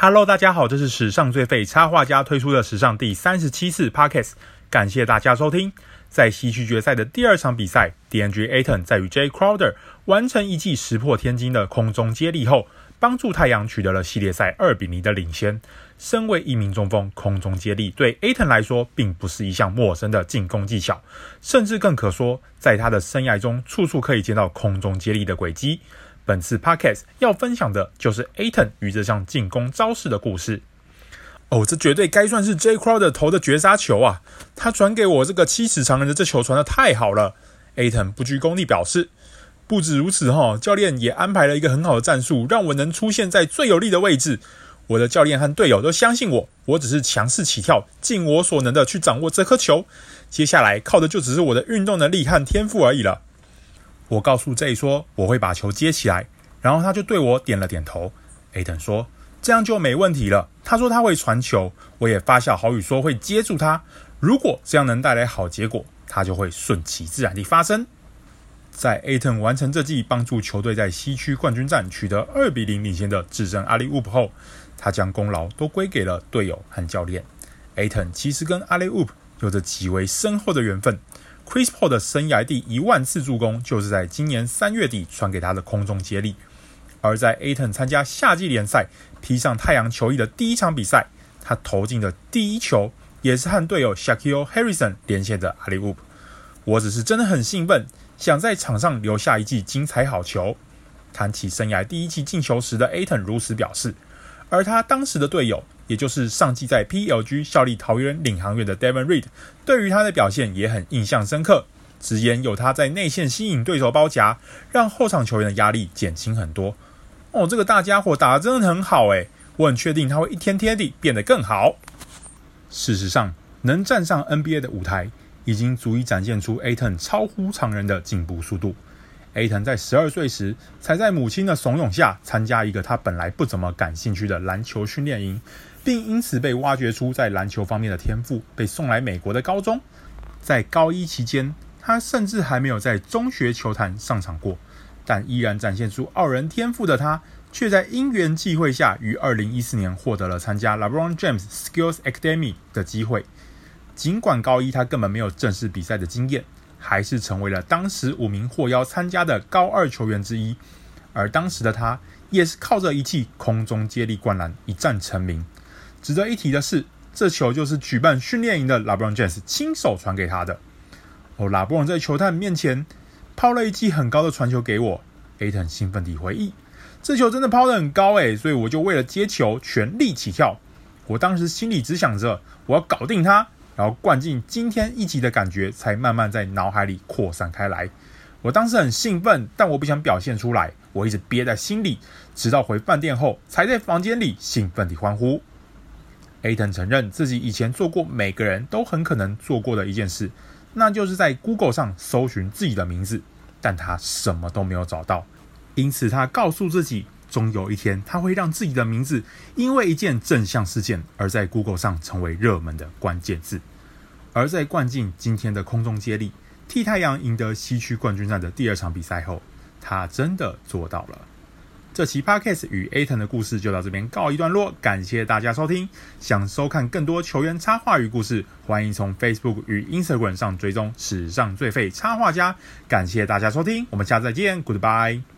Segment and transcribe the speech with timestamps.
[0.00, 4.34] Hello，大家好，这是史上最废插画家推出的史上第三十七次 Podcast，
[4.70, 5.72] 感谢大家收听。
[6.08, 9.74] 在西区决赛的第二场比赛，DeAndre Ayton 在与 Jay Crowder
[10.04, 12.68] 完成一记石破天惊的空中接力后，
[13.00, 15.60] 帮助太阳取得了系列赛二比零的领先。
[15.98, 21.02] 身为一名中锋，空中接力对 Aton 来说并不是一项陌生的进攻技巧，
[21.42, 25.80] 甚至更可说，在他的生涯中处处可以见到空中接力的轨迹。
[26.28, 30.60] 本次 Podcast 要分享的就是 Aton 与这项进攻招式的故事。
[31.48, 34.20] 哦，这绝对该算是 Jay Crowder 投的绝杀球啊！
[34.54, 37.32] 他传给我这个七尺长人的这球传的太好了。
[37.76, 39.08] Aton 不拘功地表示，
[39.66, 44.38] 不止如此哈，教练也安排了一个很好的战术，让我能出现在最有利的位置。
[44.88, 49.86] 我的教练和队友都相信我，我只是强势起跳，尽我所能的去掌握这颗球。
[50.28, 53.22] 接下来靠的就只是我的运动能力和天赋而已了。
[54.08, 56.26] 我告诉 Jay 说我会把球接起来，
[56.60, 58.12] 然后他就对我点了点头。
[58.54, 59.06] Aton 说
[59.40, 60.48] 这样就没问题了。
[60.64, 63.82] 他说他会传球，我也发下好语说会接住他。
[64.20, 67.86] 如果这样能带来好结果，他就会顺其自然地发生。
[68.70, 74.30] 在 Aton 完成这记帮助球队在西区冠军战取得二比零领先的制胜 Alley-oop 后，
[74.76, 77.24] 他将功劳都归给了队友和教练。
[77.76, 79.08] Aton 其实跟 Alley-oop
[79.40, 80.98] 有着极为深厚的缘分。
[81.48, 86.36] Chris Paul 的生涯第一万次助攻，就是在今年三月底传给他的空中接力。
[87.00, 88.88] 而在 Aton 参加夏季联赛，
[89.22, 91.06] 披上太阳球衣的第一场比赛，
[91.42, 95.96] 他投进的第一球，也是和队友 s h a q i l Harrison 连线的 Alley-oop。
[96.64, 97.86] 我只是真的很兴奋，
[98.18, 100.54] 想在场上留下一记精彩好球。
[101.14, 103.94] 谈起生涯第一记进球时的 Aton 如此表示，
[104.50, 105.64] 而他当时的队友。
[105.88, 109.24] 也就是上季在 PLG 效力桃园领航员的 Devon Reed，
[109.66, 111.66] 对于他的表现也很印象深刻，
[111.98, 114.38] 直言有他在内线吸引对手包夹，
[114.70, 116.76] 让后场球员的压力减轻很多。
[117.32, 121.76] 哦，这个大家伙打得真的很好诶，我很确定他会一天天地变得更好。
[122.70, 125.10] 事实上，能站上 NBA 的舞台，
[125.44, 128.74] 已经足以展现出 Aton 超乎常人的进步速度。
[129.34, 135.40] Ayton 在十二岁时，才在母亲的怂恿下参加一个他本来不怎么感兴趣的篮球训练营。
[135.84, 139.80] 并因此被挖掘出在篮球方面的天赋，被送来美国的高中。
[140.42, 144.58] 在高一期间，他甚至还没有在中学球坛上场过，
[145.06, 147.22] 但依然展现出傲人天赋的他，
[147.52, 153.24] 却在因缘际会下，于二零一四年获得了参加 LeBron James Skills Academy 的机会。
[153.94, 156.44] 尽管高一他根本没有正式比赛的经验，
[156.78, 160.56] 还是成为了当时五名获邀参加的高二球员之一。
[161.12, 161.98] 而当时的他，
[162.30, 165.44] 也是靠着一记空中接力灌篮一战成名。
[166.00, 170.60] 值得一提的是，这球就是举办训练营的 LeBron James 亲手传给他的。
[171.36, 172.86] 哦，LeBron 在球探面前
[173.34, 175.00] 抛了一记很高的传球给我。
[175.40, 176.52] ，Aton 兴奋地回忆，
[177.02, 180.58] 这球真的抛得很高诶，所以我就为了接球全力起跳。
[181.06, 187.88] 我当时心里只想着我要搞定他，然后灌进今天一集的感觉才慢慢在脑海里扩散开来。
[188.42, 192.00] 我当时很兴奋，但我不想表现出来，我一直憋在心里，
[192.34, 195.40] 直到回饭店后才在房间里兴奋地欢呼。
[196.42, 200.28] A 腾承认自己以前做过每个人都很可能做过的一件事，
[200.74, 203.22] 那就是在 Google 上搜寻自己的名字，
[203.60, 205.24] 但他什么都没有找到。
[205.76, 209.22] 因此，他告诉自己，终有一天他会让自己的名字
[209.54, 213.60] 因为一件正向事件而在 Google 上成为热门的关键字。
[214.32, 216.32] 而在灌进今天的空中接力，
[216.68, 219.42] 替太阳赢得西区冠军战的第二场比赛后，
[219.80, 221.20] 他真的做到了。
[221.94, 225.88] 这期 Podcast 与 a t o n 的故事就到这边告一段落，感谢大家收听。
[226.20, 232.54] 想收看更多球员插画与故事，欢迎从 Facebook 与 Instagram 上追踪史上最废插画家。
[232.86, 235.37] 感谢大家收听，我们下次再见，Goodbye。